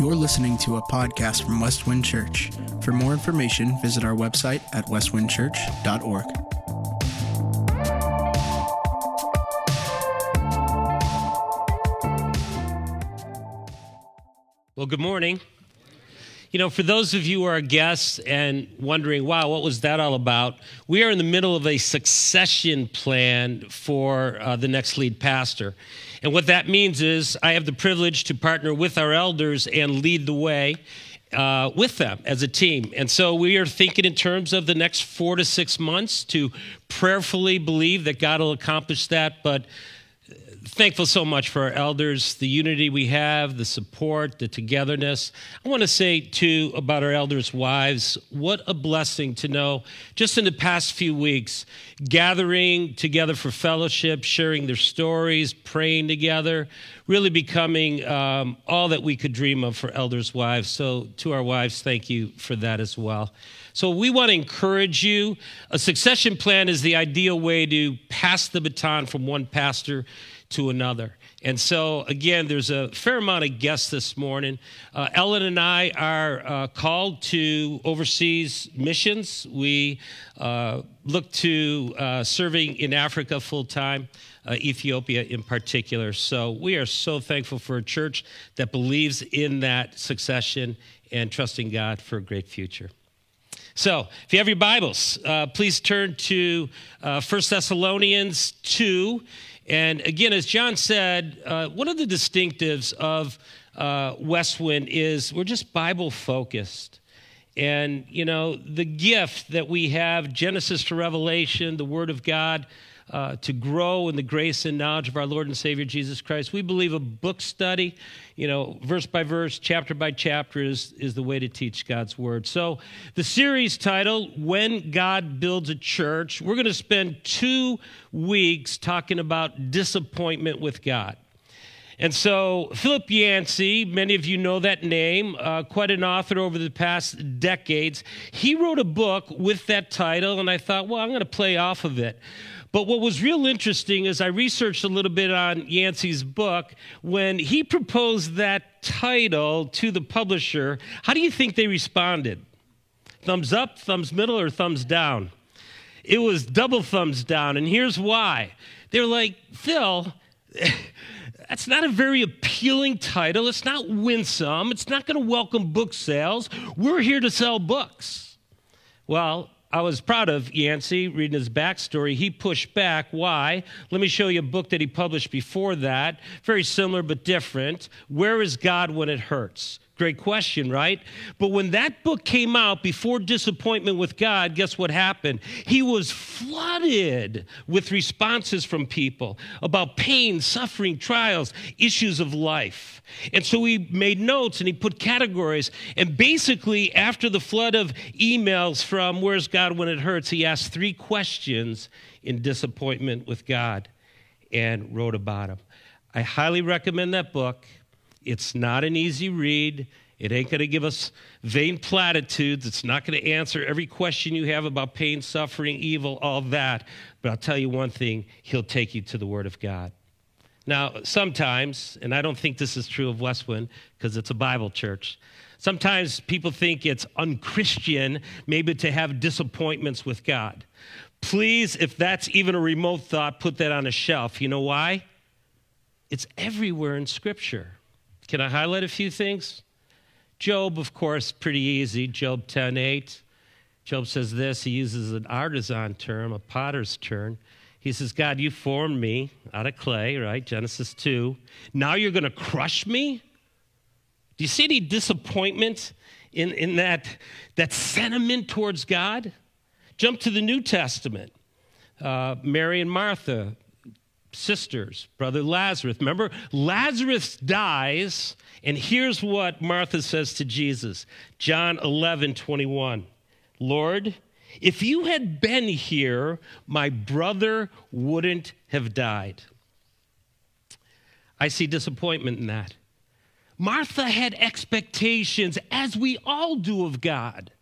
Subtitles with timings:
[0.00, 2.50] You're listening to a podcast from Westwind Church.
[2.80, 6.24] For more information, visit our website at westwindchurch.org.
[14.74, 15.40] Well, good morning.
[16.52, 20.00] You know, for those of you who are guests and wondering, wow, what was that
[20.00, 20.56] all about?
[20.88, 25.76] We are in the middle of a succession plan for uh, the next lead pastor.
[26.24, 30.02] And what that means is I have the privilege to partner with our elders and
[30.02, 30.74] lead the way.
[31.32, 32.92] Uh, with them as a team.
[32.96, 36.50] And so we are thinking in terms of the next four to six months to
[36.88, 39.44] prayerfully believe that God will accomplish that.
[39.44, 39.64] But
[40.70, 45.32] thankful so much for our elders, the unity we have, the support, the togetherness.
[45.64, 49.82] I want to say, too, about our elders' wives, what a blessing to know
[50.14, 51.66] just in the past few weeks,
[52.08, 56.68] gathering together for fellowship, sharing their stories, praying together,
[57.06, 60.70] really becoming um, all that we could dream of for elders' wives.
[60.70, 63.32] So, to our wives, thank you for that as well.
[63.80, 65.38] So, we want to encourage you.
[65.70, 70.04] A succession plan is the ideal way to pass the baton from one pastor
[70.50, 71.16] to another.
[71.40, 74.58] And so, again, there's a fair amount of guests this morning.
[74.94, 79.46] Uh, Ellen and I are uh, called to overseas missions.
[79.50, 79.98] We
[80.36, 84.10] uh, look to uh, serving in Africa full time,
[84.44, 86.12] uh, Ethiopia in particular.
[86.12, 90.76] So, we are so thankful for a church that believes in that succession
[91.10, 92.90] and trusting God for a great future.
[93.74, 96.68] So, if you have your Bibles, uh, please turn to
[97.02, 99.22] uh, 1 Thessalonians 2.
[99.68, 103.38] And again, as John said, uh, one of the distinctives of
[103.76, 106.98] uh, Westwind is we're just Bible focused.
[107.56, 112.66] And, you know, the gift that we have, Genesis to Revelation, the Word of God,
[113.10, 116.52] uh, to grow in the grace and knowledge of our Lord and Savior Jesus Christ.
[116.52, 117.96] We believe a book study,
[118.36, 122.16] you know, verse by verse, chapter by chapter, is, is the way to teach God's
[122.16, 122.46] Word.
[122.46, 122.78] So,
[123.14, 127.78] the series title, When God Builds a Church, we're going to spend two
[128.12, 131.16] weeks talking about disappointment with God.
[132.00, 136.56] And so, Philip Yancey, many of you know that name, uh, quite an author over
[136.56, 138.02] the past decades.
[138.30, 141.58] He wrote a book with that title, and I thought, well, I'm going to play
[141.58, 142.18] off of it.
[142.72, 146.74] But what was real interesting is I researched a little bit on Yancey's book.
[147.02, 152.46] When he proposed that title to the publisher, how do you think they responded?
[153.24, 155.32] Thumbs up, thumbs middle, or thumbs down?
[156.02, 158.52] It was double thumbs down, and here's why.
[158.90, 160.14] They're like, Phil,
[161.50, 163.48] that's not a very appealing title.
[163.48, 164.70] It's not winsome.
[164.70, 166.48] It's not going to welcome book sales.
[166.76, 168.38] We're here to sell books.
[169.08, 172.14] Well, I was proud of Yancey reading his backstory.
[172.14, 173.08] He pushed back.
[173.10, 173.64] Why?
[173.90, 176.20] Let me show you a book that he published before that.
[176.44, 177.88] Very similar but different.
[178.06, 179.80] Where is God when it hurts?
[180.00, 180.98] Great question, right?
[181.36, 185.40] But when that book came out before Disappointment with God, guess what happened?
[185.66, 193.02] He was flooded with responses from people about pain, suffering, trials, issues of life.
[193.34, 195.70] And so he made notes and he put categories.
[195.98, 200.72] And basically, after the flood of emails from Where's God When It Hurts, he asked
[200.72, 201.90] three questions
[202.22, 203.90] in Disappointment with God
[204.50, 205.58] and wrote about them.
[206.14, 207.66] I highly recommend that book.
[208.22, 209.86] It's not an easy read.
[210.18, 212.66] It ain't going to give us vain platitudes.
[212.66, 216.86] It's not going to answer every question you have about pain, suffering, evil, all that.
[217.22, 219.92] But I'll tell you one thing He'll take you to the Word of God.
[220.66, 224.68] Now, sometimes, and I don't think this is true of Westwind because it's a Bible
[224.68, 225.18] church,
[225.56, 230.66] sometimes people think it's unchristian maybe to have disappointments with God.
[231.22, 234.40] Please, if that's even a remote thought, put that on a shelf.
[234.40, 235.04] You know why?
[236.10, 237.72] It's everywhere in Scripture.
[238.30, 239.62] Can I highlight a few things?
[240.38, 242.06] Job, of course, pretty easy.
[242.06, 243.22] Job 10 8.
[243.82, 244.62] Job says this.
[244.62, 247.38] He uses an artisan term, a potter's term.
[247.80, 250.46] He says, God, you formed me out of clay, right?
[250.46, 251.36] Genesis 2.
[251.74, 253.20] Now you're going to crush me?
[254.36, 255.92] Do you see any disappointment
[256.32, 257.08] in, in that,
[257.56, 259.32] that sentiment towards God?
[259.96, 261.32] Jump to the New Testament.
[262.00, 263.56] Uh, Mary and Martha,
[264.32, 265.98] sisters, brother Lazarus.
[266.00, 271.06] Remember, Lazarus dies, and here's what Martha says to Jesus
[271.38, 273.06] John 11, 21.
[273.58, 274.14] Lord,
[274.60, 279.42] if you had been here, my brother wouldn't have died.
[281.38, 282.74] I see disappointment in that.
[283.56, 287.52] Martha had expectations, as we all do of God.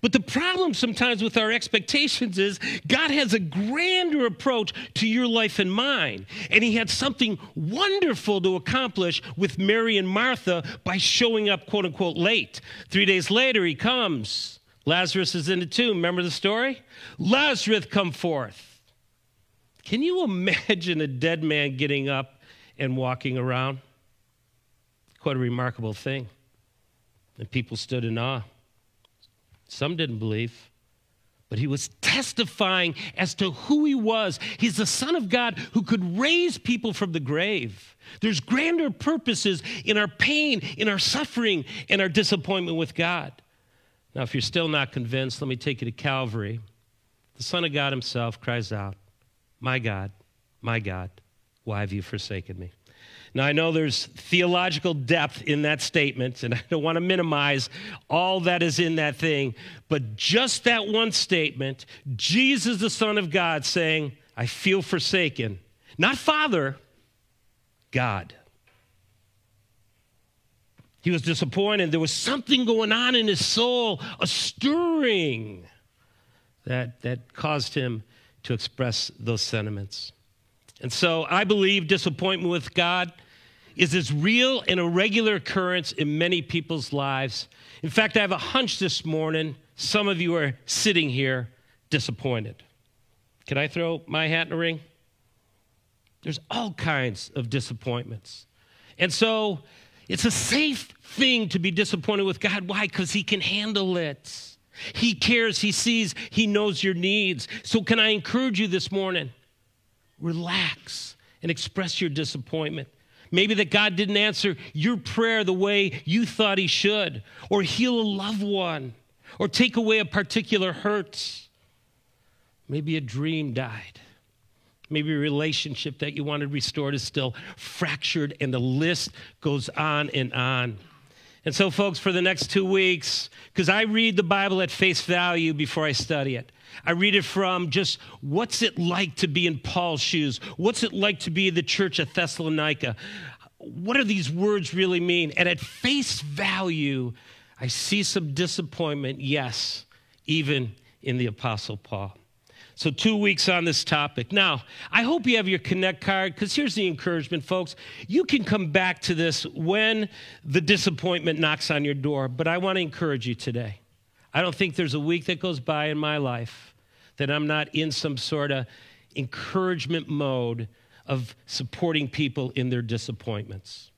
[0.00, 5.26] But the problem sometimes with our expectations is God has a grander approach to your
[5.26, 6.26] life and mine.
[6.50, 11.84] And He had something wonderful to accomplish with Mary and Martha by showing up, quote
[11.84, 12.60] unquote, late.
[12.88, 14.60] Three days later, He comes.
[14.86, 15.96] Lazarus is in the tomb.
[15.96, 16.82] Remember the story?
[17.18, 18.80] Lazarus, come forth.
[19.84, 22.40] Can you imagine a dead man getting up
[22.78, 23.78] and walking around?
[25.20, 26.28] Quite a remarkable thing.
[27.38, 28.42] And people stood in awe.
[29.68, 30.70] Some didn't believe.
[31.48, 34.40] But he was testifying as to who he was.
[34.58, 37.96] He's the Son of God who could raise people from the grave.
[38.20, 43.32] There's grander purposes in our pain, in our suffering, in our disappointment with God.
[44.14, 46.60] Now, if you're still not convinced, let me take you to Calvary.
[47.36, 48.96] The Son of God himself cries out,
[49.60, 50.12] My God,
[50.60, 51.10] my God,
[51.64, 52.70] why have you forsaken me?
[53.36, 57.68] Now, I know there's theological depth in that statement, and I don't want to minimize
[58.08, 59.56] all that is in that thing,
[59.88, 61.84] but just that one statement,
[62.14, 65.58] Jesus, the Son of God, saying, I feel forsaken.
[65.98, 66.76] Not Father,
[67.90, 68.34] God.
[71.00, 71.92] He was disappointed.
[71.92, 75.66] There was something going on in his soul, a stirring
[76.64, 78.04] that, that caused him
[78.44, 80.12] to express those sentiments.
[80.80, 83.12] And so I believe disappointment with God
[83.76, 87.48] is as real and a regular occurrence in many people's lives.
[87.82, 91.48] In fact, I have a hunch this morning some of you are sitting here
[91.90, 92.62] disappointed.
[93.46, 94.80] Can I throw my hat in the ring?
[96.22, 98.46] There's all kinds of disappointments.
[98.98, 99.60] And so
[100.08, 102.68] it's a safe thing to be disappointed with God.
[102.68, 102.86] Why?
[102.86, 104.56] Because He can handle it.
[104.94, 107.48] He cares, He sees, He knows your needs.
[107.62, 109.30] So, can I encourage you this morning?
[110.20, 112.88] Relax and express your disappointment.
[113.34, 117.98] Maybe that God didn't answer your prayer the way you thought He should, or heal
[117.98, 118.94] a loved one,
[119.40, 121.48] or take away a particular hurt.
[122.68, 123.98] Maybe a dream died.
[124.88, 129.10] Maybe a relationship that you wanted restored is still fractured, and the list
[129.40, 130.78] goes on and on.
[131.44, 135.02] And so, folks, for the next two weeks, because I read the Bible at face
[135.02, 136.50] value before I study it,
[136.84, 140.38] I read it from just what's it like to be in Paul's shoes?
[140.56, 142.96] What's it like to be the church at Thessalonica?
[143.58, 145.32] What do these words really mean?
[145.36, 147.12] And at face value,
[147.60, 149.84] I see some disappointment, yes,
[150.26, 152.16] even in the Apostle Paul.
[152.76, 154.32] So, two weeks on this topic.
[154.32, 157.76] Now, I hope you have your Connect card because here's the encouragement, folks.
[158.08, 160.08] You can come back to this when
[160.44, 163.78] the disappointment knocks on your door, but I want to encourage you today.
[164.32, 166.74] I don't think there's a week that goes by in my life
[167.16, 168.66] that I'm not in some sort of
[169.14, 170.68] encouragement mode
[171.06, 173.92] of supporting people in their disappointments.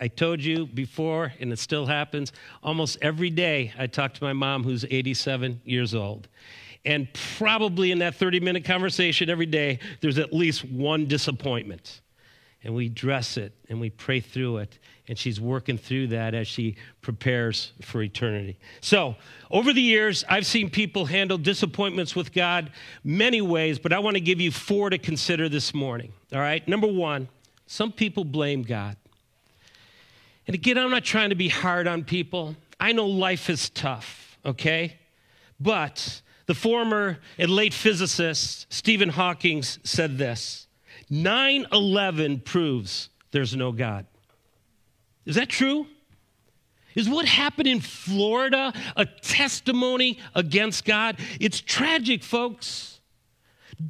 [0.00, 2.32] I told you before, and it still happens,
[2.62, 6.26] almost every day I talk to my mom who's 87 years old.
[6.84, 12.00] And probably in that 30 minute conversation every day, there's at least one disappointment.
[12.62, 14.78] And we dress it and we pray through it
[15.10, 18.56] and she's working through that as she prepares for eternity.
[18.80, 19.16] So,
[19.50, 22.70] over the years, I've seen people handle disappointments with God
[23.02, 26.12] many ways, but I want to give you four to consider this morning.
[26.32, 26.66] All right?
[26.68, 27.26] Number one,
[27.66, 28.96] some people blame God.
[30.46, 32.54] And again, I'm not trying to be hard on people.
[32.78, 34.96] I know life is tough, okay?
[35.58, 40.66] But the former and late physicist Stephen Hawking said this
[41.08, 44.04] 9 11 proves there's no God.
[45.24, 45.86] Is that true?
[46.96, 51.20] Is what happened in Florida a testimony against God?
[51.38, 52.98] It's tragic, folks.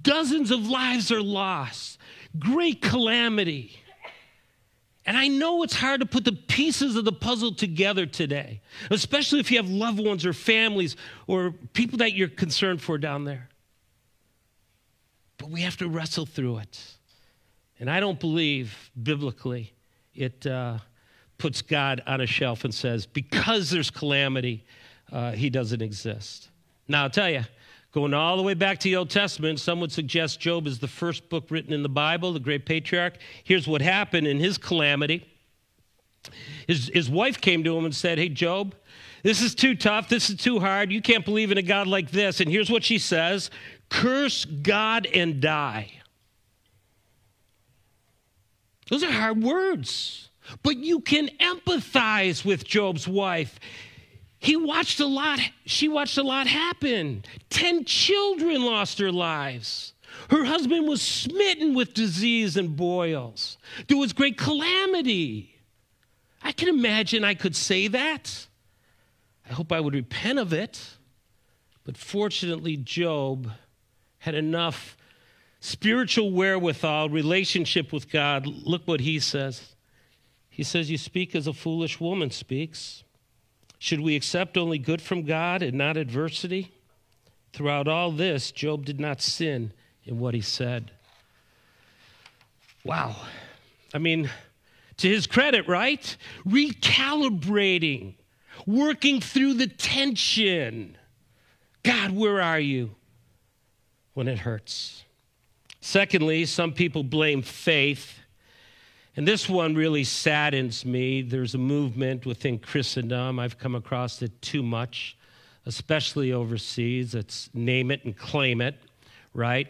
[0.03, 1.99] Dozens of lives are lost,
[2.39, 3.80] great calamity.
[5.11, 8.61] And I know it's hard to put the pieces of the puzzle together today,
[8.93, 10.95] especially if you have loved ones or families
[11.27, 13.49] or people that you're concerned for down there.
[15.37, 16.95] But we have to wrestle through it.
[17.81, 19.73] And I don't believe biblically
[20.15, 20.47] it.
[20.47, 20.79] Uh,
[21.39, 24.65] puts God on a shelf and says, because there's calamity,
[25.11, 26.51] uh, he doesn't exist.
[26.87, 27.43] Now, I'll tell you,
[27.93, 30.89] going all the way back to the Old Testament, some would suggest Job is the
[30.89, 33.15] first book written in the Bible, the great patriarch.
[33.43, 35.27] Here's what happened in his calamity.
[36.67, 38.75] His, his wife came to him and said, Hey, Job,
[39.23, 40.09] this is too tough.
[40.09, 40.93] This is too hard.
[40.93, 42.41] You can't believe in a God like this.
[42.41, 43.51] And here's what she says
[43.89, 45.91] Curse God and die.
[48.89, 50.29] Those are hard words.
[50.63, 53.59] But you can empathize with Job's wife.
[54.41, 57.25] He watched a lot, she watched a lot happen.
[57.51, 59.93] 10 children lost their lives.
[60.31, 63.59] Her husband was smitten with disease and boils.
[63.87, 65.55] There was great calamity.
[66.43, 68.47] I can imagine I could say that.
[69.49, 70.97] I hope I would repent of it.
[71.85, 73.51] But fortunately, Job
[74.19, 74.97] had enough
[75.61, 78.47] spiritual wherewithal, relationship with God.
[78.47, 79.75] Look what he says.
[80.49, 83.05] He says, You speak as a foolish woman speaks.
[83.81, 86.71] Should we accept only good from God and not adversity?
[87.55, 89.73] Throughout all this, Job did not sin
[90.05, 90.91] in what he said.
[92.85, 93.17] Wow.
[93.95, 94.29] I mean,
[94.99, 96.15] to his credit, right?
[96.47, 98.17] Recalibrating,
[98.67, 100.99] working through the tension.
[101.83, 102.95] God, where are you
[104.13, 105.05] when it hurts?
[105.81, 108.20] Secondly, some people blame faith.
[109.17, 111.23] And this one really saddens me.
[111.23, 113.39] There's a movement within Christendom.
[113.39, 115.17] I've come across it too much,
[115.67, 117.15] especially overseas.
[117.15, 118.77] It's name it and claim it,
[119.35, 119.69] right?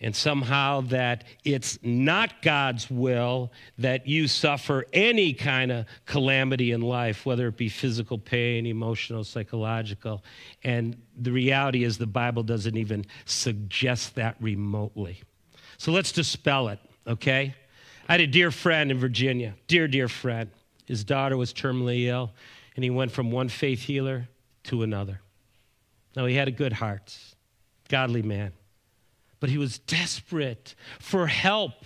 [0.00, 6.82] and somehow that it's not God's will that you suffer any kind of calamity in
[6.82, 10.22] life, whether it be physical pain, emotional, psychological.
[10.64, 15.22] And the reality is, the Bible doesn't even suggest that remotely.
[15.78, 17.54] So let's dispel it, okay?
[18.08, 20.50] I had a dear friend in Virginia, dear, dear friend.
[20.86, 22.32] His daughter was terminally ill,
[22.76, 24.28] and he went from one faith healer
[24.64, 25.20] to another.
[26.14, 27.16] Now, he had a good heart,
[27.88, 28.52] godly man
[29.40, 31.84] but he was desperate for help.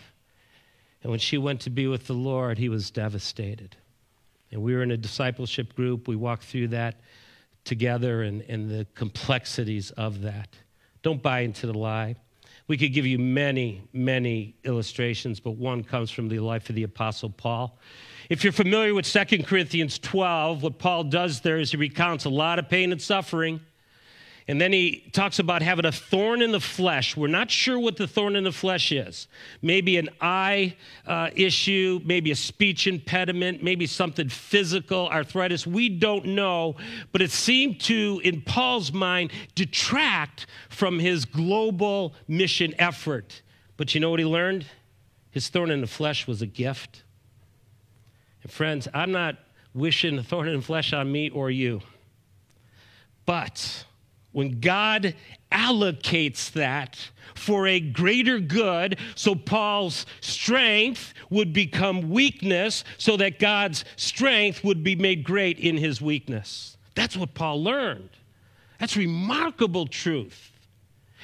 [1.02, 3.76] And when she went to be with the Lord, he was devastated.
[4.50, 6.08] And we were in a discipleship group.
[6.08, 7.00] We walked through that
[7.64, 10.48] together and, and the complexities of that.
[11.02, 12.16] Don't buy into the lie.
[12.70, 16.84] We could give you many, many illustrations, but one comes from the life of the
[16.84, 17.76] Apostle Paul.
[18.28, 22.30] If you're familiar with 2 Corinthians 12, what Paul does there is he recounts a
[22.30, 23.58] lot of pain and suffering
[24.50, 27.16] and then he talks about having a thorn in the flesh.
[27.16, 29.28] We're not sure what the thorn in the flesh is.
[29.62, 30.74] Maybe an eye
[31.06, 35.68] uh, issue, maybe a speech impediment, maybe something physical, arthritis.
[35.68, 36.74] We don't know.
[37.12, 43.42] But it seemed to, in Paul's mind, detract from his global mission effort.
[43.76, 44.66] But you know what he learned?
[45.30, 47.04] His thorn in the flesh was a gift.
[48.42, 49.36] And friends, I'm not
[49.74, 51.82] wishing a thorn in the flesh on me or you.
[53.26, 53.84] But
[54.32, 55.14] when God
[55.50, 63.84] allocates that for a greater good, so Paul's strength would become weakness, so that God's
[63.96, 66.76] strength would be made great in his weakness.
[66.94, 68.10] That's what Paul learned.
[68.78, 70.52] That's remarkable truth.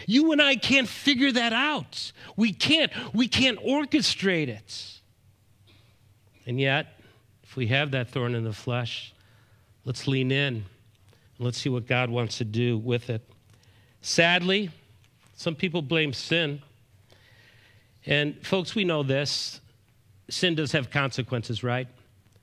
[0.06, 2.12] You and I can't figure that out.
[2.36, 2.92] We can't.
[3.14, 5.00] We can't orchestrate it.
[6.44, 7.00] And yet,
[7.42, 9.14] if we have that thorn in the flesh,
[9.84, 10.66] let's lean in
[11.38, 13.22] Let's see what God wants to do with it.
[14.00, 14.70] Sadly,
[15.36, 16.62] some people blame sin.
[18.06, 19.60] And folks, we know this.
[20.30, 21.88] Sin does have consequences, right?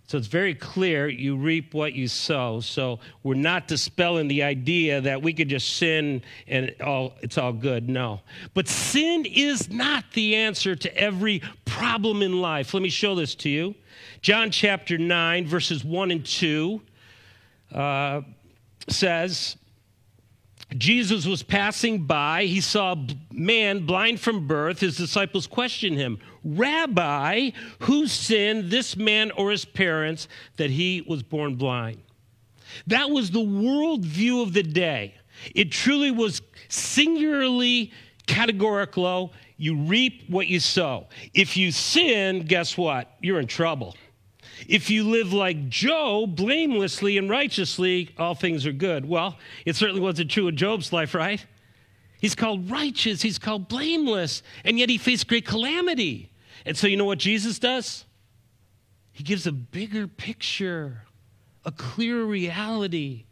[0.08, 2.60] So it's very clear you reap what you sow.
[2.60, 7.54] So we're not dispelling the idea that we could just sin and all, it's all
[7.54, 7.90] good.
[7.90, 8.20] No.
[8.54, 12.74] But sin is not the answer to every problem in life.
[12.74, 13.76] Let me show this to you.
[14.22, 16.82] John chapter 9, verses 1 and 2.
[17.74, 18.22] Uh,
[18.90, 19.58] says,
[20.78, 22.46] Jesus was passing by.
[22.46, 24.80] He saw a man blind from birth.
[24.80, 31.22] His disciples questioned him, Rabbi, who sinned, this man or his parents, that he was
[31.22, 32.02] born blind?
[32.88, 35.16] That was the worldview of the day.
[35.54, 37.92] It truly was singularly
[38.26, 39.34] categorical.
[39.58, 41.08] You reap what you sow.
[41.34, 43.16] If you sin, guess what?
[43.22, 43.96] You're in trouble.
[44.68, 49.08] If you live like Job, blamelessly and righteously, all things are good.
[49.08, 51.46] Well, it certainly wasn't true in Job's life, right?
[52.20, 56.32] He's called righteous, he's called blameless, and yet he faced great calamity.
[56.66, 58.06] And so, you know what Jesus does?
[59.12, 61.04] He gives a bigger picture,
[61.66, 63.26] a clearer reality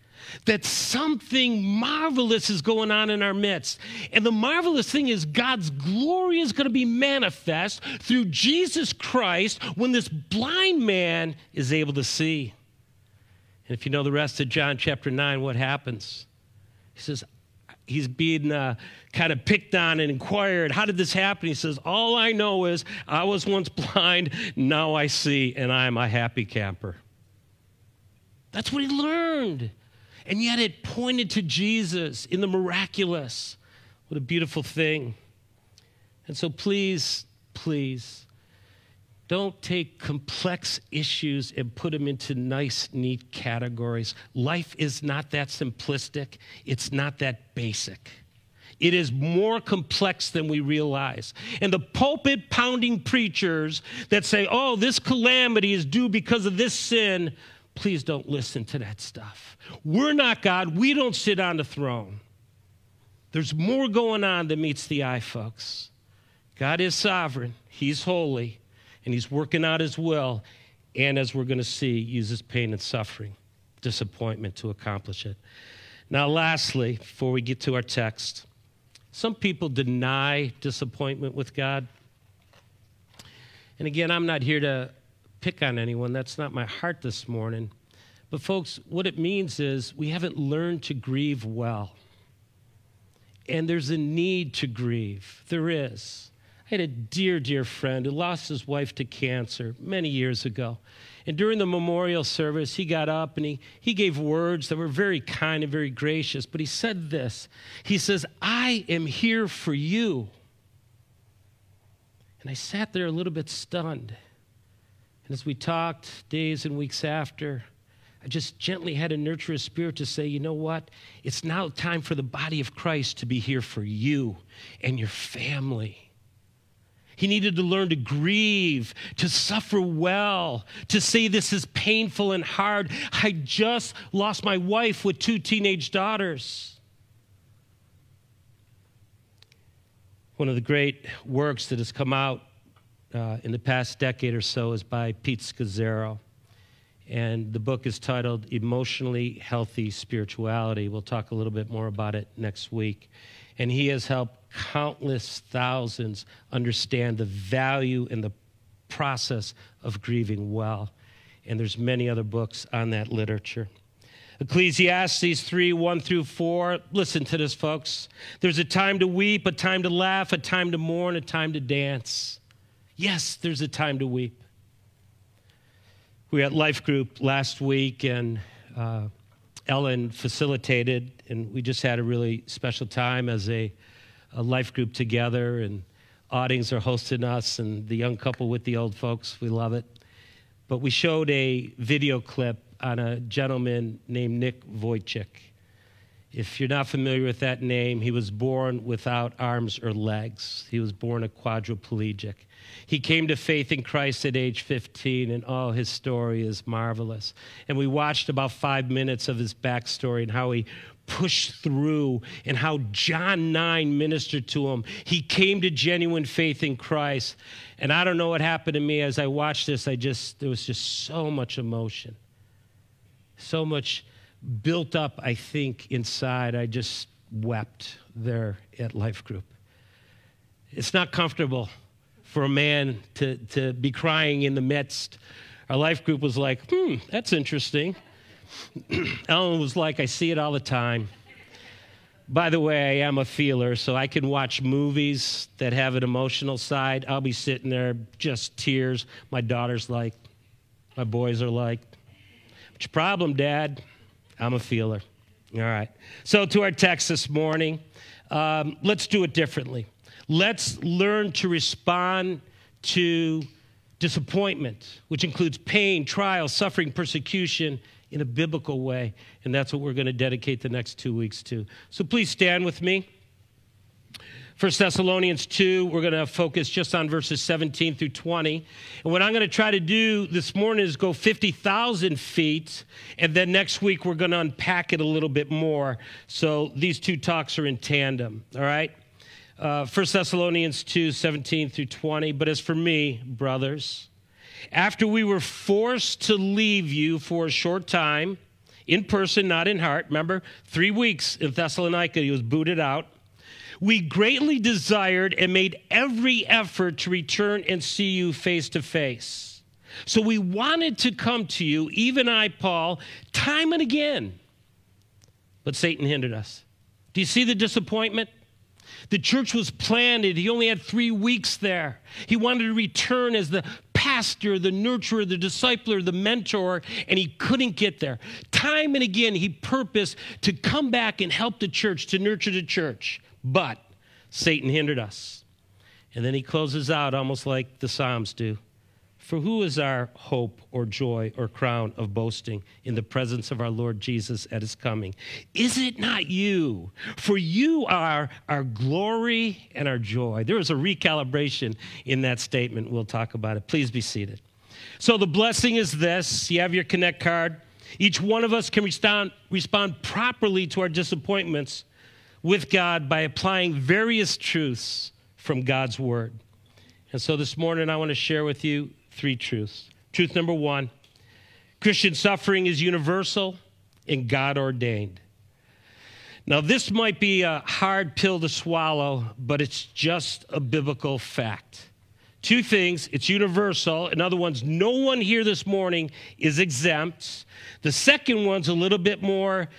[0.45, 3.79] that something marvelous is going on in our midst.
[4.11, 9.63] And the marvelous thing is, God's glory is going to be manifest through Jesus Christ
[9.75, 12.53] when this blind man is able to see.
[13.67, 16.25] And if you know the rest of John chapter 9, what happens?
[16.93, 17.23] He says,
[17.91, 18.75] he's being uh,
[19.13, 21.47] kind of picked on and inquired, How did this happen?
[21.47, 25.97] He says, All I know is I was once blind, now I see, and I'm
[25.97, 26.95] a happy camper.
[28.51, 29.71] That's what he learned.
[30.25, 33.57] And yet it pointed to Jesus in the miraculous.
[34.07, 35.15] What a beautiful thing.
[36.27, 38.25] And so please, please,
[39.27, 44.13] don't take complex issues and put them into nice, neat categories.
[44.33, 48.09] Life is not that simplistic, it's not that basic.
[48.81, 51.33] It is more complex than we realize.
[51.61, 56.73] And the pulpit pounding preachers that say, oh, this calamity is due because of this
[56.73, 57.33] sin,
[57.75, 59.57] please don't listen to that stuff.
[59.83, 60.77] We're not God.
[60.77, 62.19] We don't sit on the throne.
[63.31, 65.89] There's more going on than meets the eye, folks.
[66.57, 68.59] God is sovereign, He's holy,
[69.05, 70.43] and He's working out His will.
[70.95, 73.35] And as we're going to see, uses pain and suffering,
[73.79, 75.37] disappointment to accomplish it.
[76.09, 78.45] Now, lastly, before we get to our text,
[79.13, 81.87] some people deny disappointment with God.
[83.79, 84.91] And again, I'm not here to
[85.41, 86.13] pick on anyone.
[86.13, 87.71] That's not my heart this morning.
[88.29, 91.91] But, folks, what it means is we haven't learned to grieve well.
[93.49, 95.43] And there's a need to grieve.
[95.49, 96.31] There is.
[96.67, 100.77] I had a dear, dear friend who lost his wife to cancer many years ago.
[101.27, 104.87] And during the memorial service, he got up and he, he gave words that were
[104.87, 106.45] very kind and very gracious.
[106.45, 107.49] But he said this
[107.83, 110.29] He says, I am here for you.
[112.41, 114.15] And I sat there a little bit stunned.
[115.31, 117.63] And as we talked days and weeks after,
[118.21, 120.91] I just gently had to nurture his spirit to say, you know what?
[121.23, 124.35] It's now time for the body of Christ to be here for you
[124.81, 126.11] and your family.
[127.15, 132.43] He needed to learn to grieve, to suffer well, to say this is painful and
[132.43, 132.91] hard.
[133.23, 136.77] I just lost my wife with two teenage daughters.
[140.35, 142.41] One of the great works that has come out
[143.13, 146.19] uh, in the past decade or so is by Pete Scazzero.
[147.09, 150.87] And the book is titled Emotionally Healthy Spirituality.
[150.87, 153.09] We'll talk a little bit more about it next week.
[153.57, 154.35] And he has helped
[154.71, 158.31] countless thousands understand the value and the
[158.87, 159.53] process
[159.83, 160.91] of grieving well.
[161.45, 163.67] And there's many other books on that literature.
[164.39, 166.79] Ecclesiastes 3 1 through 4.
[166.91, 168.09] Listen to this, folks.
[168.39, 171.53] There's a time to weep, a time to laugh, a time to mourn, a time
[171.53, 172.39] to dance.
[173.01, 174.43] Yes, there's a time to weep.
[176.29, 178.39] We at Life Group last week, and
[178.77, 179.07] uh,
[179.67, 183.73] Ellen facilitated, and we just had a really special time as a
[184.33, 185.81] a life group together, and
[186.29, 189.41] Audings are hosting us, and the young couple with the old folks.
[189.41, 189.85] We love it.
[190.67, 195.25] But we showed a video clip on a gentleman named Nick Vujicic.
[196.31, 200.67] If you're not familiar with that name, he was born without arms or legs.
[200.69, 202.35] He was born a quadriplegic.
[202.85, 207.33] He came to faith in Christ at age 15, and oh, his story is marvelous.
[207.67, 210.65] And we watched about five minutes of his backstory and how he
[211.07, 214.83] pushed through and how John 9 ministered to him.
[215.03, 217.35] He came to genuine faith in Christ.
[217.79, 219.87] And I don't know what happened to me as I watched this.
[219.87, 222.15] I just, there was just so much emotion,
[223.37, 224.05] so much
[224.63, 226.55] built up, I think, inside.
[226.55, 229.43] I just wept there at Life Group.
[230.71, 231.69] It's not comfortable
[232.31, 235.17] for a man to, to be crying in the midst.
[235.69, 237.93] Our life group was like, hmm, that's interesting.
[239.27, 241.09] Ellen was like, I see it all the time.
[242.29, 246.03] By the way, I am a feeler, so I can watch movies that have an
[246.03, 247.03] emotional side.
[247.09, 249.07] I'll be sitting there, just tears.
[249.29, 250.13] My daughter's like,
[250.95, 251.81] my boys are like,
[252.71, 253.83] what's your problem, Dad?
[254.39, 255.01] I'm a feeler.
[255.53, 255.89] All right.
[256.23, 257.81] So, to our text this morning,
[258.29, 259.85] um, let's do it differently.
[260.31, 262.39] Let's learn to respond
[262.83, 263.43] to
[263.99, 269.13] disappointment, which includes pain, trial, suffering, persecution, in a biblical way.
[269.43, 271.65] And that's what we're going to dedicate the next two weeks to.
[271.89, 273.09] So please stand with me.
[274.57, 278.65] 1 Thessalonians 2, we're going to focus just on verses 17 through 20.
[279.03, 282.85] And what I'm going to try to do this morning is go 50,000 feet,
[283.17, 285.97] and then next week we're going to unpack it a little bit more.
[286.27, 288.91] So these two talks are in tandem, all right?
[289.61, 292.31] Uh, 1 Thessalonians 2, 17 through 20.
[292.31, 294.09] But as for me, brothers,
[294.71, 298.39] after we were forced to leave you for a short time,
[298.87, 303.05] in person, not in heart, remember, three weeks in Thessalonica, he was booted out.
[303.79, 309.61] We greatly desired and made every effort to return and see you face to face.
[310.07, 312.99] So we wanted to come to you, even I, Paul,
[313.31, 314.39] time and again.
[315.63, 316.63] But Satan hindered us.
[317.13, 318.29] Do you see the disappointment?
[319.09, 320.37] The church was planted.
[320.37, 321.99] He only had three weeks there.
[322.27, 327.27] He wanted to return as the pastor, the nurturer, the discipler, the mentor, and he
[327.27, 328.19] couldn't get there.
[328.51, 332.63] Time and again, he purposed to come back and help the church, to nurture the
[332.63, 333.21] church.
[333.43, 333.77] But
[334.29, 335.43] Satan hindered us.
[336.15, 338.57] And then he closes out almost like the Psalms do.
[339.31, 343.61] For who is our hope or joy or crown of boasting in the presence of
[343.61, 345.15] our Lord Jesus at his coming?
[345.53, 346.91] Is it not you?
[347.15, 350.43] For you are our glory and our joy.
[350.43, 352.91] There is a recalibration in that statement.
[352.91, 353.67] We'll talk about it.
[353.67, 354.41] Please be seated.
[354.99, 357.61] So the blessing is this you have your Connect card.
[357.99, 361.85] Each one of us can respond, respond properly to our disappointments
[362.43, 366.33] with God by applying various truths from God's Word.
[367.13, 368.89] And so this morning, I want to share with you
[369.21, 369.87] three truths.
[370.13, 370.89] Truth number one
[371.79, 373.55] Christian suffering is universal
[374.07, 375.21] and God ordained.
[376.47, 381.91] Now, this might be a hard pill to swallow, but it's just a biblical fact.
[382.41, 384.07] Two things it's universal.
[384.07, 387.45] In other words, no one here this morning is exempt.
[387.83, 389.69] The second one's a little bit more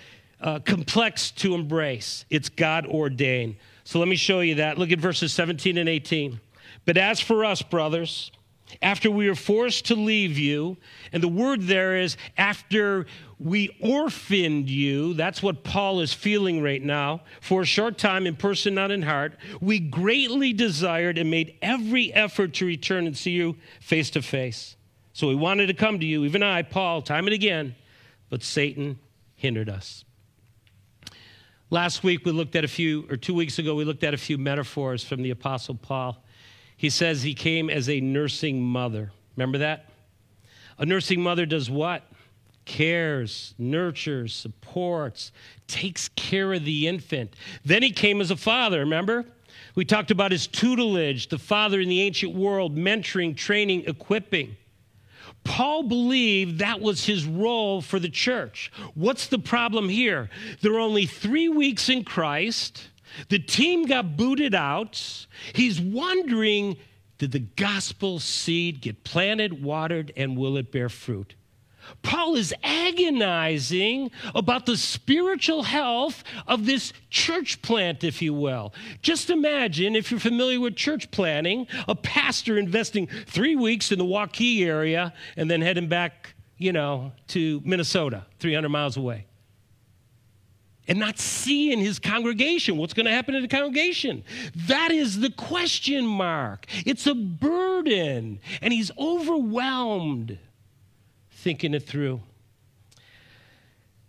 [0.40, 2.24] uh, complex to embrace.
[2.30, 3.56] It's God ordained.
[3.82, 4.78] So let me show you that.
[4.78, 6.40] Look at verses 17 and 18.
[6.84, 8.30] But as for us, brothers,
[8.80, 10.76] after we were forced to leave you,
[11.12, 13.06] and the word there is after
[13.38, 18.36] we orphaned you, that's what Paul is feeling right now, for a short time in
[18.36, 23.32] person, not in heart, we greatly desired and made every effort to return and see
[23.32, 24.76] you face to face.
[25.12, 27.74] So we wanted to come to you, even I, Paul, time and again,
[28.30, 28.98] but Satan
[29.34, 30.04] hindered us.
[31.68, 34.18] Last week we looked at a few, or two weeks ago, we looked at a
[34.18, 36.21] few metaphors from the Apostle Paul.
[36.82, 39.12] He says he came as a nursing mother.
[39.36, 39.86] Remember that?
[40.78, 42.02] A nursing mother does what?
[42.64, 45.30] Cares, nurtures, supports,
[45.68, 47.36] takes care of the infant.
[47.64, 49.24] Then he came as a father, remember?
[49.76, 54.56] We talked about his tutelage, the father in the ancient world, mentoring, training, equipping.
[55.44, 58.72] Paul believed that was his role for the church.
[58.94, 60.30] What's the problem here?
[60.62, 62.88] There are only three weeks in Christ.
[63.28, 65.26] The team got booted out.
[65.54, 66.76] He's wondering
[67.22, 71.36] did the gospel seed get planted, watered, and will it bear fruit?
[72.02, 78.74] Paul is agonizing about the spiritual health of this church plant, if you will.
[79.02, 84.04] Just imagine, if you're familiar with church planting, a pastor investing three weeks in the
[84.04, 89.26] Waukee area and then heading back, you know, to Minnesota, 300 miles away
[90.88, 94.24] and not see in his congregation what's going to happen in the congregation.
[94.66, 96.66] That is the question mark.
[96.84, 100.38] It's a burden, and he's overwhelmed
[101.30, 102.20] thinking it through.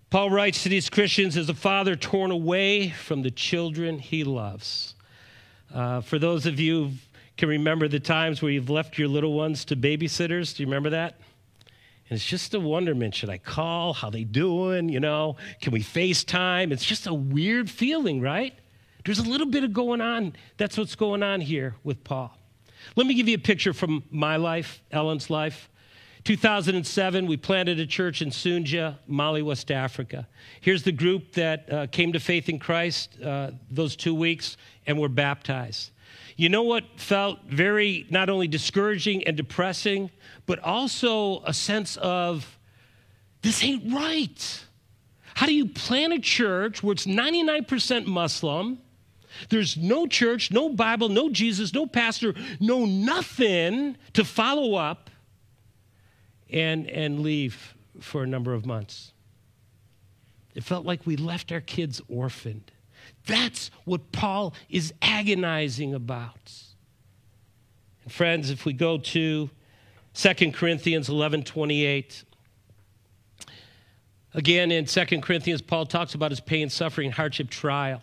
[0.10, 4.94] Paul writes to these Christians as a father torn away from the children he loves.
[5.74, 6.92] Uh, for those of you who
[7.36, 10.92] can remember the times where you've left your little ones to babysitters, do you remember
[10.92, 11.16] that?
[12.14, 13.16] It's just a wonderment.
[13.16, 13.94] Should I call?
[13.94, 14.90] How they doing?
[14.90, 16.72] You know, can we FaceTime?
[16.72, 18.54] It's just a weird feeling, right?
[19.06, 20.34] There's a little bit of going on.
[20.58, 22.38] That's what's going on here with Paul.
[22.96, 25.70] Let me give you a picture from my life, Ellen's life.
[26.24, 30.28] 2007, we planted a church in Sunja, Mali, West Africa.
[30.62, 34.56] Here's the group that uh, came to faith in Christ uh, those two weeks
[34.88, 35.92] and were baptized.
[36.36, 40.12] You know what felt very not only discouraging and depressing,
[40.46, 42.58] but also a sense of
[43.42, 44.66] this ain't right.
[45.36, 48.80] How do you plan a church where it's 99% Muslim?
[49.50, 55.10] There's no church, no Bible, no Jesus, no pastor, no nothing to follow up
[56.50, 59.12] and, and leave for a number of months.
[60.56, 62.72] It felt like we left our kids orphaned.
[63.26, 66.54] That's what Paul is agonizing about.
[68.04, 69.50] And friends, if we go to
[70.14, 72.24] 2 Corinthians 11 28,
[74.34, 78.02] again in 2 Corinthians, Paul talks about his pain, suffering, hardship, trial.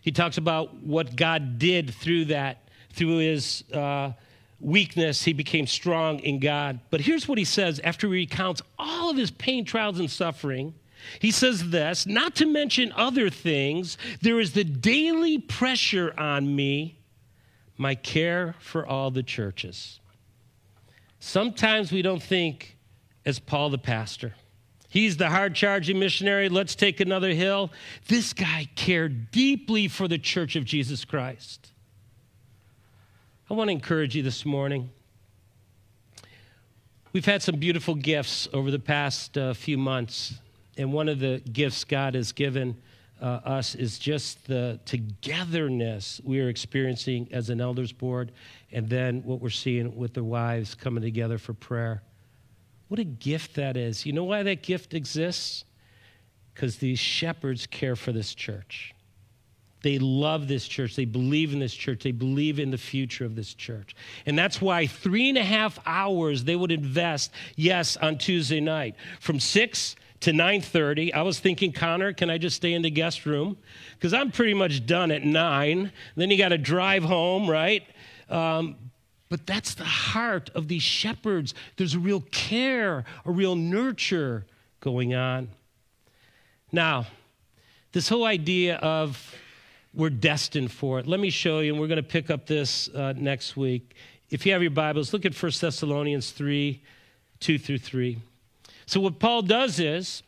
[0.00, 4.12] He talks about what God did through that, through his uh,
[4.60, 6.80] weakness, he became strong in God.
[6.90, 10.74] But here's what he says after he recounts all of his pain, trials, and suffering.
[11.18, 16.98] He says this, not to mention other things, there is the daily pressure on me,
[17.76, 20.00] my care for all the churches.
[21.20, 22.76] Sometimes we don't think
[23.24, 24.34] as Paul the pastor.
[24.88, 26.48] He's the hard charging missionary.
[26.48, 27.72] Let's take another hill.
[28.06, 31.72] This guy cared deeply for the church of Jesus Christ.
[33.50, 34.90] I want to encourage you this morning.
[37.12, 40.34] We've had some beautiful gifts over the past uh, few months
[40.76, 42.76] and one of the gifts God has given
[43.20, 48.32] uh, us is just the togetherness we are experiencing as an elders board,
[48.72, 52.02] and then what we're seeing with the wives coming together for prayer.
[52.88, 54.04] What a gift that is.
[54.04, 55.64] You know why that gift exists?
[56.52, 58.94] Because these shepherds care for this church.
[59.82, 60.96] They love this church.
[60.96, 62.04] They believe in this church.
[62.04, 63.94] They believe in the future of this church.
[64.24, 68.96] And that's why three and a half hours they would invest, yes, on Tuesday night.
[69.20, 73.24] From 6 to 9.30 i was thinking connor can i just stay in the guest
[73.26, 73.56] room
[73.94, 77.84] because i'm pretty much done at 9 then you got to drive home right
[78.28, 78.76] um,
[79.28, 81.54] But that's the heart of these shepherds.
[81.76, 84.46] There's a real care, a real nurture
[84.80, 85.48] going on.
[86.70, 87.06] Now,
[87.92, 89.34] this whole idea of
[89.92, 91.06] we're destined for it.
[91.06, 93.94] Let me show you, and we're going to pick up this uh, next week.
[94.30, 96.82] If you have your Bibles, look at 1 Thessalonians 3
[97.40, 98.18] 2 through 3.
[98.86, 100.22] So, what Paul does is,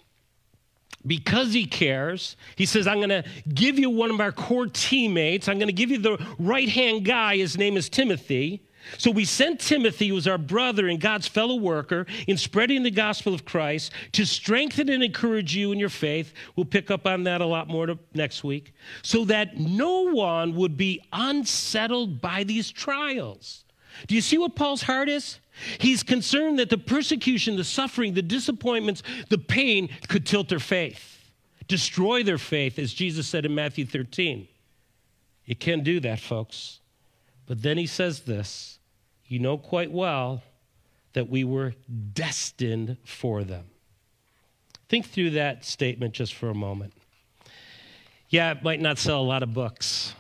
[1.06, 5.48] because he cares, he says, I'm going to give you one of our core teammates.
[5.48, 7.36] I'm going to give you the right hand guy.
[7.36, 8.62] His name is Timothy.
[8.98, 12.90] So we sent Timothy, who was our brother and God's fellow worker, in spreading the
[12.90, 16.32] gospel of Christ to strengthen and encourage you in your faith.
[16.54, 18.74] We'll pick up on that a lot more next week.
[19.02, 23.64] So that no one would be unsettled by these trials.
[24.06, 25.40] Do you see what Paul's heart is?
[25.78, 31.30] He's concerned that the persecution, the suffering, the disappointments, the pain could tilt their faith,
[31.66, 34.48] destroy their faith, as Jesus said in Matthew 13.
[35.46, 36.80] It can do that, folks.
[37.46, 38.78] But then he says this
[39.26, 40.42] You know quite well
[41.12, 41.74] that we were
[42.12, 43.64] destined for them.
[44.88, 46.92] Think through that statement just for a moment.
[48.28, 50.14] Yeah, it might not sell a lot of books,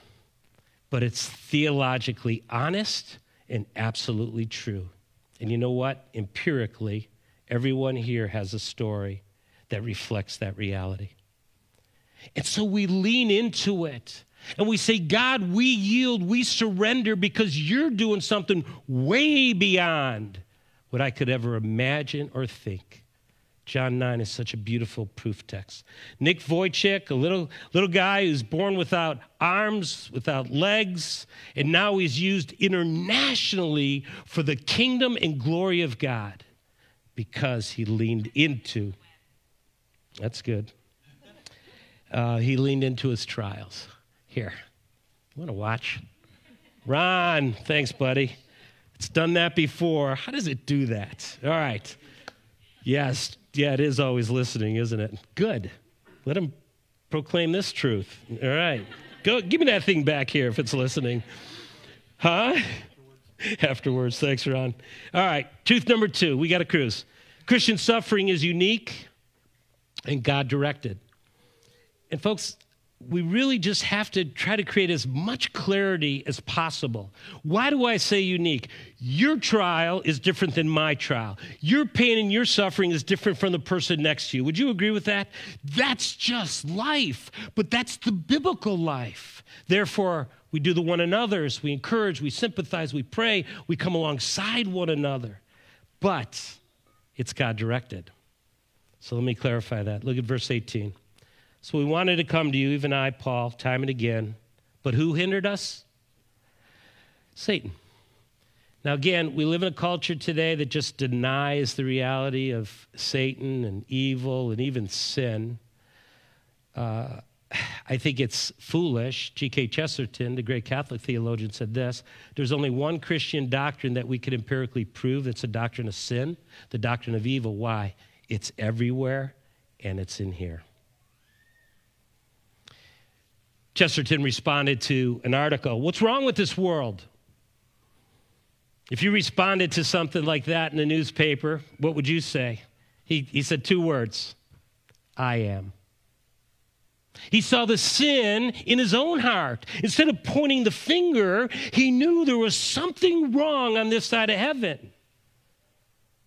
[0.90, 3.18] but it's theologically honest
[3.48, 4.88] and absolutely true.
[5.40, 6.08] And you know what?
[6.14, 7.08] Empirically,
[7.48, 9.22] everyone here has a story
[9.68, 11.10] that reflects that reality.
[12.34, 14.24] And so we lean into it
[14.58, 20.40] and we say, God, we yield, we surrender because you're doing something way beyond
[20.90, 23.05] what I could ever imagine or think.
[23.66, 25.84] John 9 is such a beautiful proof text.
[26.20, 31.26] Nick Vujicic, a little, little guy who's born without arms, without legs,
[31.56, 36.44] and now he's used internationally for the kingdom and glory of God
[37.16, 38.92] because he leaned into.
[40.20, 40.70] That's good.
[42.12, 43.88] Uh, he leaned into his trials.
[44.28, 44.52] Here,
[45.34, 46.00] you want to watch?
[46.86, 48.36] Ron, thanks, buddy.
[48.94, 50.14] It's done that before.
[50.14, 51.36] How does it do that?
[51.42, 51.94] All right.
[52.84, 55.18] Yes, yeah, it is always listening, isn't it?
[55.34, 55.70] Good.
[56.24, 56.52] Let him
[57.10, 58.18] proclaim this truth.
[58.42, 58.84] All right.
[59.22, 61.22] Go, give me that thing back here if it's listening.
[62.18, 62.56] Huh?
[63.62, 64.18] Afterwards.
[64.18, 64.74] Thanks, Ron.
[65.12, 65.46] All right.
[65.64, 66.36] Truth number two.
[66.38, 67.04] We got a cruise.
[67.46, 69.08] Christian suffering is unique
[70.04, 70.98] and God directed.
[72.10, 72.56] And, folks,
[72.98, 77.12] we really just have to try to create as much clarity as possible.
[77.42, 78.68] Why do I say unique?
[78.98, 81.38] Your trial is different than my trial.
[81.60, 84.44] Your pain and your suffering is different from the person next to you.
[84.44, 85.28] Would you agree with that?
[85.62, 89.44] That's just life, but that's the biblical life.
[89.68, 94.66] Therefore, we do the one another's, we encourage, we sympathize, we pray, we come alongside
[94.66, 95.40] one another.
[96.00, 96.56] But
[97.14, 98.10] it's God directed.
[99.00, 100.02] So let me clarify that.
[100.02, 100.94] Look at verse 18.
[101.66, 104.36] So we wanted to come to you, even I, Paul, time and again.
[104.84, 105.84] But who hindered us?
[107.34, 107.72] Satan.
[108.84, 113.64] Now, again, we live in a culture today that just denies the reality of Satan
[113.64, 115.58] and evil and even sin.
[116.76, 117.22] Uh,
[117.88, 119.32] I think it's foolish.
[119.34, 119.66] G.K.
[119.66, 122.04] Chesterton, the great Catholic theologian, said this
[122.36, 126.36] There's only one Christian doctrine that we could empirically prove it's a doctrine of sin,
[126.70, 127.56] the doctrine of evil.
[127.56, 127.96] Why?
[128.28, 129.34] It's everywhere
[129.80, 130.62] and it's in here.
[133.76, 137.04] Chesterton responded to an article What's wrong with this world?
[138.90, 142.62] If you responded to something like that in the newspaper, what would you say?
[143.04, 144.34] He, he said two words
[145.16, 145.72] I am.
[147.30, 149.66] He saw the sin in his own heart.
[149.82, 154.38] Instead of pointing the finger, he knew there was something wrong on this side of
[154.38, 154.92] heaven.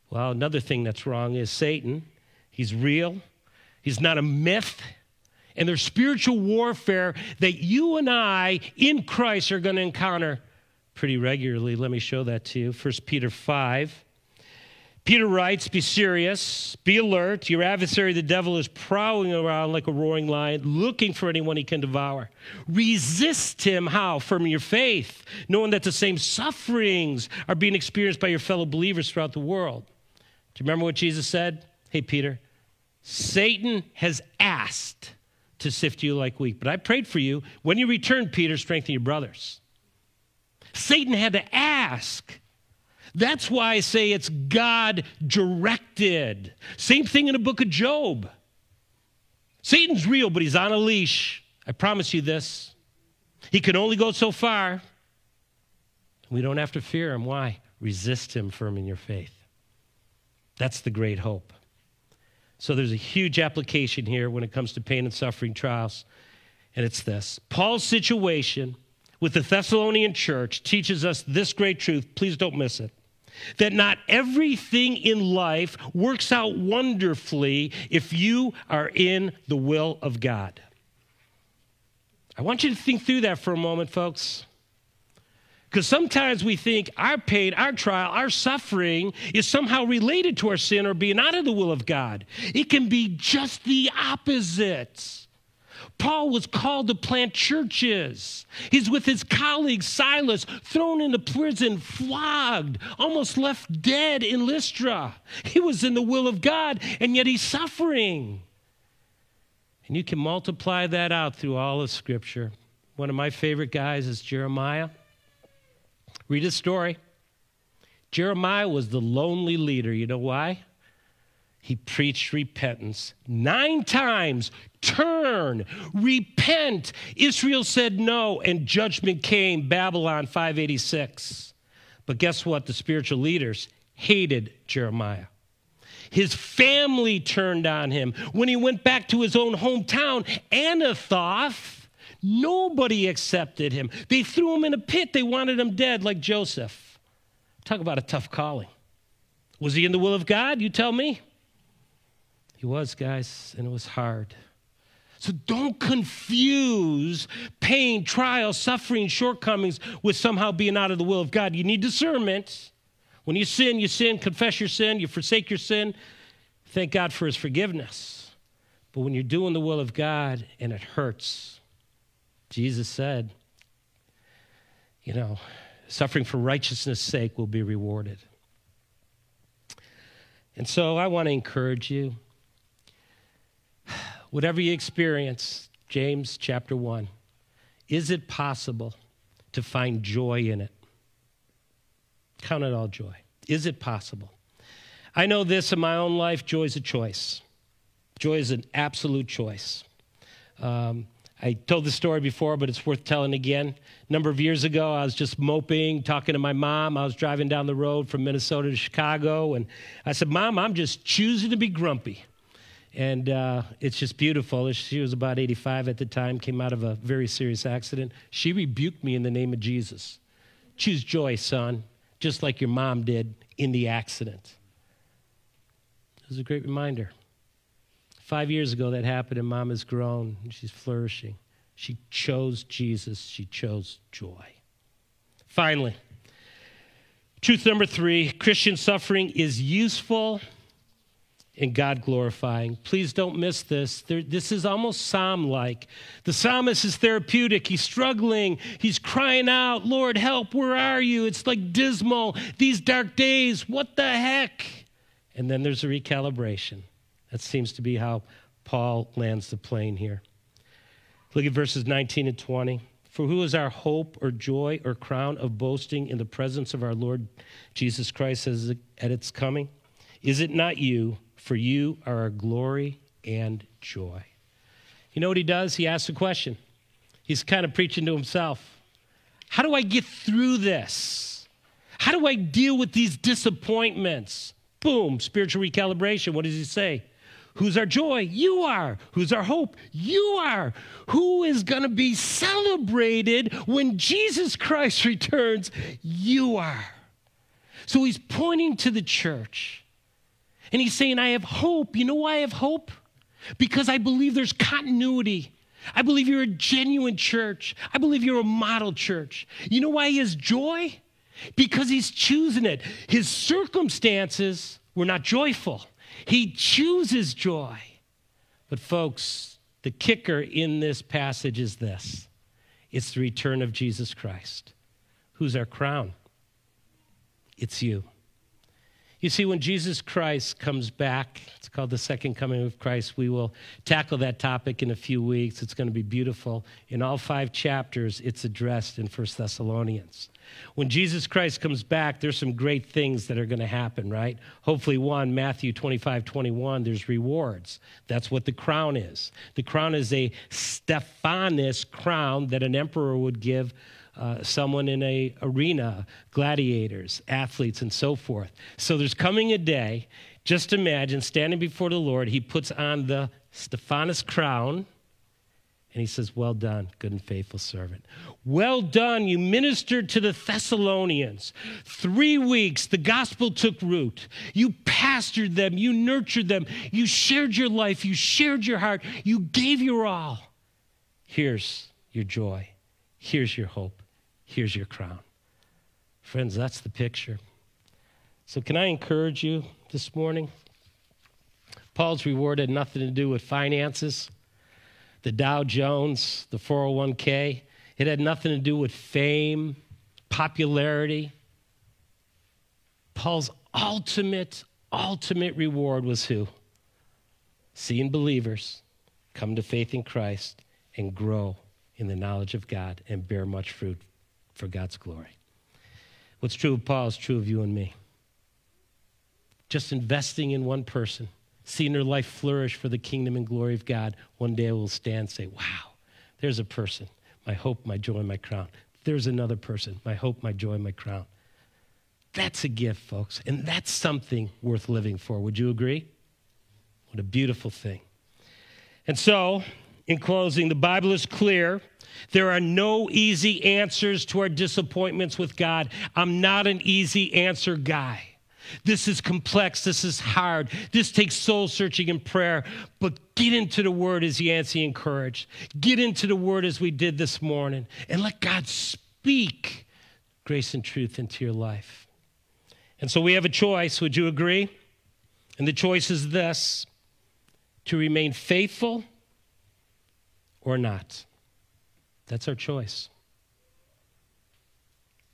[0.09, 2.05] Well, another thing that's wrong is Satan.
[2.49, 3.21] He's real,
[3.81, 4.81] he's not a myth,
[5.59, 10.39] and there's spiritual warfare that you and I in Christ are going to encounter
[10.95, 11.75] pretty regularly.
[11.75, 12.71] Let me show that to you.
[12.71, 14.05] 1 Peter 5.
[15.03, 17.49] Peter writes, Be serious, be alert.
[17.49, 21.63] Your adversary, the devil, is prowling around like a roaring lion, looking for anyone he
[21.63, 22.29] can devour.
[22.69, 23.85] Resist him.
[23.85, 24.19] How?
[24.19, 29.11] From your faith, knowing that the same sufferings are being experienced by your fellow believers
[29.11, 29.83] throughout the world.
[30.53, 31.65] Do you remember what Jesus said?
[31.89, 32.39] Hey, Peter,
[33.01, 35.15] Satan has asked
[35.59, 36.59] to sift you like wheat.
[36.59, 37.43] But I prayed for you.
[37.61, 39.61] When you return, Peter, strengthen your brothers.
[40.73, 42.39] Satan had to ask.
[43.15, 46.53] That's why I say it's God directed.
[46.77, 48.29] Same thing in the book of Job.
[49.61, 51.43] Satan's real, but he's on a leash.
[51.67, 52.73] I promise you this.
[53.51, 54.81] He can only go so far.
[56.29, 57.25] We don't have to fear him.
[57.25, 57.59] Why?
[57.81, 59.33] Resist him firm in your faith.
[60.57, 61.53] That's the great hope.
[62.59, 66.05] So there's a huge application here when it comes to pain and suffering trials,
[66.75, 68.75] and it's this Paul's situation
[69.19, 72.05] with the Thessalonian church teaches us this great truth.
[72.15, 72.91] Please don't miss it.
[73.57, 80.19] That not everything in life works out wonderfully if you are in the will of
[80.19, 80.61] God.
[82.37, 84.45] I want you to think through that for a moment, folks.
[85.69, 90.57] Because sometimes we think our pain, our trial, our suffering is somehow related to our
[90.57, 92.25] sin or being out of the will of God.
[92.55, 95.27] It can be just the opposite.
[95.99, 98.47] Paul was called to plant churches.
[98.71, 105.15] He's with his colleague Silas, thrown into prison, flogged, almost left dead in Lystra.
[105.43, 108.41] He was in the will of God, and yet he's suffering.
[109.87, 112.53] And you can multiply that out through all of Scripture.
[112.95, 114.89] One of my favorite guys is Jeremiah.
[116.29, 116.97] Read his story.
[118.11, 119.93] Jeremiah was the lonely leader.
[119.93, 120.63] You know why?
[121.61, 124.51] He preached repentance nine times.
[124.81, 126.93] Turn, repent.
[127.15, 129.67] Israel said no, and judgment came.
[129.67, 131.53] Babylon 586.
[132.05, 132.65] But guess what?
[132.65, 135.25] The spiritual leaders hated Jeremiah.
[136.09, 138.13] His family turned on him.
[138.31, 141.78] When he went back to his own hometown, Anathoth,
[142.21, 143.89] Nobody accepted him.
[144.09, 145.13] They threw him in a pit.
[145.13, 146.99] They wanted him dead, like Joseph.
[147.65, 148.67] Talk about a tough calling.
[149.59, 150.61] Was he in the will of God?
[150.61, 151.21] You tell me.
[152.57, 154.35] He was, guys, and it was hard.
[155.19, 157.27] So don't confuse
[157.59, 161.55] pain, trial, suffering, shortcomings with somehow being out of the will of God.
[161.55, 162.71] You need discernment.
[163.25, 165.93] When you sin, you sin, confess your sin, you forsake your sin.
[166.67, 168.31] Thank God for his forgiveness.
[168.93, 171.58] But when you're doing the will of God and it hurts,
[172.49, 173.29] Jesus said,
[175.03, 175.37] you know,
[175.87, 178.19] suffering for righteousness' sake will be rewarded.
[180.55, 182.15] And so I want to encourage you.
[184.31, 187.07] Whatever you experience, James chapter 1,
[187.87, 188.93] is it possible
[189.53, 190.71] to find joy in it?
[192.41, 193.15] Count it all joy.
[193.47, 194.31] Is it possible?
[195.15, 197.41] I know this in my own life joy is a choice.
[198.19, 199.83] Joy is an absolute choice.
[200.61, 201.07] Um,
[201.41, 203.73] I told the story before, but it's worth telling again.
[204.09, 206.97] A number of years ago, I was just moping, talking to my mom.
[206.97, 209.65] I was driving down the road from Minnesota to Chicago, and
[210.05, 212.25] I said, Mom, I'm just choosing to be grumpy.
[212.93, 214.69] And uh, it's just beautiful.
[214.73, 218.11] She was about 85 at the time, came out of a very serious accident.
[218.31, 220.19] She rebuked me in the name of Jesus.
[220.75, 221.83] Choose joy, son,
[222.19, 224.55] just like your mom did in the accident.
[226.17, 227.11] It was a great reminder.
[228.29, 230.37] Five years ago, that happened, and mom has grown.
[230.51, 231.39] She's flourishing.
[231.73, 234.45] She chose Jesus, she chose joy.
[235.47, 235.95] Finally,
[237.41, 240.41] truth number three Christian suffering is useful
[241.57, 242.77] and God glorifying.
[242.83, 244.03] Please don't miss this.
[244.03, 245.87] There, this is almost psalm like.
[246.23, 247.65] The psalmist is therapeutic.
[247.65, 248.59] He's struggling.
[248.77, 251.25] He's crying out, Lord, help, where are you?
[251.25, 252.37] It's like dismal.
[252.59, 254.67] These dark days, what the heck?
[255.33, 256.83] And then there's a recalibration.
[257.31, 258.23] That seems to be how
[258.63, 260.21] Paul lands the plane here.
[261.33, 262.81] Look at verses 19 and 20.
[263.09, 266.83] For who is our hope or joy or crown of boasting in the presence of
[266.83, 267.27] our Lord
[267.73, 269.69] Jesus Christ at its coming?
[270.21, 271.17] Is it not you?
[271.35, 274.23] For you are our glory and joy.
[275.13, 275.75] You know what he does?
[275.75, 276.57] He asks a question.
[277.23, 278.77] He's kind of preaching to himself.
[279.49, 281.47] How do I get through this?
[281.97, 284.53] How do I deal with these disappointments?
[284.79, 286.33] Boom, spiritual recalibration.
[286.33, 287.03] What does he say?
[287.59, 288.19] Who's our joy?
[288.19, 288.97] You are.
[289.11, 289.75] Who's our hope?
[289.91, 290.73] You are.
[291.09, 295.69] Who is going to be celebrated when Jesus Christ returns?
[296.01, 296.85] You are.
[297.85, 299.83] So he's pointing to the church
[300.71, 301.97] and he's saying, I have hope.
[301.97, 302.91] You know why I have hope?
[303.57, 305.51] Because I believe there's continuity.
[305.93, 307.75] I believe you're a genuine church.
[307.93, 309.49] I believe you're a model church.
[309.69, 310.97] You know why he has joy?
[311.57, 312.83] Because he's choosing it.
[313.09, 315.85] His circumstances were not joyful.
[316.25, 317.77] He chooses joy.
[318.69, 322.27] But, folks, the kicker in this passage is this
[322.91, 324.73] it's the return of Jesus Christ.
[325.33, 326.13] Who's our crown?
[327.57, 328.03] It's you.
[329.21, 333.17] You see, when Jesus Christ comes back, it's called the second coming of Christ.
[333.17, 333.53] We will
[333.83, 335.61] tackle that topic in a few weeks.
[335.61, 336.65] It's going to be beautiful.
[336.87, 340.29] In all five chapters, it's addressed in First Thessalonians.
[340.75, 344.37] When Jesus Christ comes back, there's some great things that are going to happen, right?
[344.61, 347.81] Hopefully, one, Matthew 25, 21, there's rewards.
[348.07, 349.33] That's what the crown is.
[349.55, 353.73] The crown is a stephanos crown that an emperor would give
[354.19, 358.51] uh, someone in a arena, gladiators, athletes, and so forth.
[358.77, 360.07] So there's coming a day.
[360.43, 362.27] Just imagine standing before the Lord.
[362.27, 364.85] He puts on the stephanos crown,
[365.93, 368.05] And he says, Well done, good and faithful servant.
[368.45, 371.53] Well done, you ministered to the Thessalonians.
[371.85, 374.27] Three weeks, the gospel took root.
[374.53, 379.39] You pastored them, you nurtured them, you shared your life, you shared your heart, you
[379.39, 380.39] gave your all.
[381.25, 382.69] Here's your joy,
[383.17, 384.01] here's your hope,
[384.49, 385.19] here's your crown.
[386.21, 387.37] Friends, that's the picture.
[388.45, 390.51] So, can I encourage you this morning?
[391.93, 394.29] Paul's reward had nothing to do with finances
[395.21, 397.61] the Dow Jones, the 401k.
[397.97, 399.75] It had nothing to do with fame,
[400.29, 401.33] popularity.
[403.13, 406.47] Paul's ultimate, ultimate reward was who?
[407.73, 408.81] Seeing believers
[409.33, 410.61] come to faith in Christ
[410.95, 411.57] and grow
[411.97, 413.97] in the knowledge of God and bear much fruit
[414.59, 415.37] for God's glory.
[416.41, 417.95] What's true of Paul is true of you and me.
[419.69, 421.29] Just investing in one person
[421.69, 424.87] seeing her life flourish for the kingdom and glory of God, one day I will
[424.87, 425.91] stand and say, Wow,
[426.41, 427.07] there's a person,
[427.45, 428.67] my hope, my joy, my crown.
[429.03, 431.25] There's another person, my hope, my joy, my crown.
[432.33, 435.39] That's a gift, folks, and that's something worth living for.
[435.39, 436.07] Would you agree?
[437.11, 438.01] What a beautiful thing.
[439.07, 439.63] And so,
[440.09, 441.81] in closing, the Bible is clear.
[442.31, 445.89] There are no easy answers to our disappointments with God.
[446.15, 448.23] I'm not an easy answer guy.
[448.83, 449.83] This is complex.
[449.83, 450.69] This is hard.
[450.91, 452.63] This takes soul searching and prayer.
[452.99, 455.47] But get into the word as Yancey encouraged.
[455.79, 459.87] Get into the word as we did this morning and let God speak
[460.43, 462.07] grace and truth into your life.
[462.99, 464.01] And so we have a choice.
[464.01, 464.69] Would you agree?
[465.57, 466.85] And the choice is this
[467.85, 469.03] to remain faithful
[470.69, 471.25] or not.
[472.27, 473.09] That's our choice.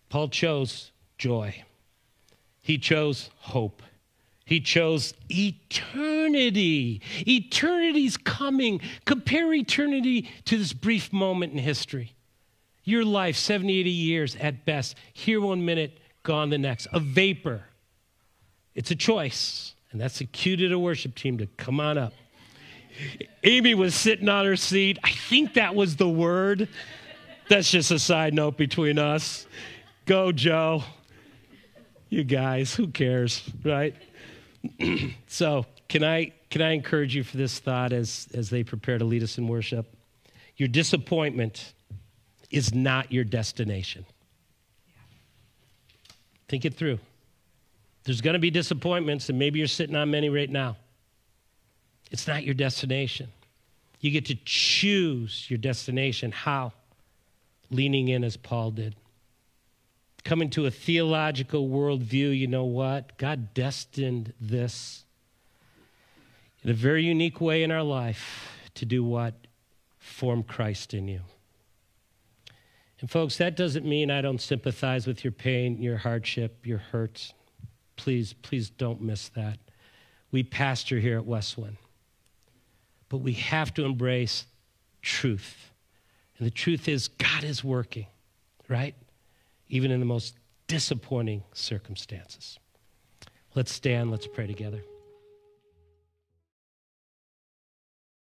[0.09, 1.63] Paul chose joy.
[2.61, 3.83] He chose hope.
[4.45, 7.01] He chose eternity.
[7.27, 8.79] Eternity's coming.
[9.05, 12.13] Compare eternity to this brief moment in history.
[12.83, 14.95] Your life, 70, 80 years at best.
[15.13, 16.87] Here one minute, gone the next.
[16.93, 17.63] A vapor.
[18.75, 19.73] It's a choice.
[19.91, 22.13] And that's the cue to the worship team to come on up.
[23.43, 24.97] Amy was sitting on her seat.
[25.03, 26.67] I think that was the word.
[27.49, 29.45] That's just a side note between us.
[30.05, 30.83] Go, Joe
[32.09, 33.95] you guys, who cares, right?
[35.27, 39.05] so, can I can I encourage you for this thought as as they prepare to
[39.05, 39.85] lead us in worship?
[40.57, 41.73] Your disappointment
[42.49, 44.05] is not your destination.
[46.47, 46.99] Think it through.
[48.05, 50.77] There's going to be disappointments, and maybe you're sitting on many right now.
[52.15, 53.27] It's not your destination.
[53.99, 56.31] You get to choose your destination.
[56.31, 56.73] How?
[57.69, 58.95] Leaning in as Paul did
[60.25, 63.17] coming to a theological worldview, you know what?
[63.17, 65.05] God destined this
[66.63, 69.35] in a very unique way in our life to do what?
[69.99, 71.21] Form Christ in you.
[72.99, 77.33] And, folks, that doesn't mean I don't sympathize with your pain, your hardship, your hurts.
[77.95, 79.59] Please, please don't miss that.
[80.31, 81.77] We pastor here at Westwind.
[83.15, 84.45] But we have to embrace
[85.01, 85.71] truth.
[86.37, 88.07] And the truth is, God is working,
[88.67, 88.95] right?
[89.69, 90.35] even in the most
[90.67, 92.59] disappointing circumstances.
[93.53, 94.83] Let's stand, let's pray together.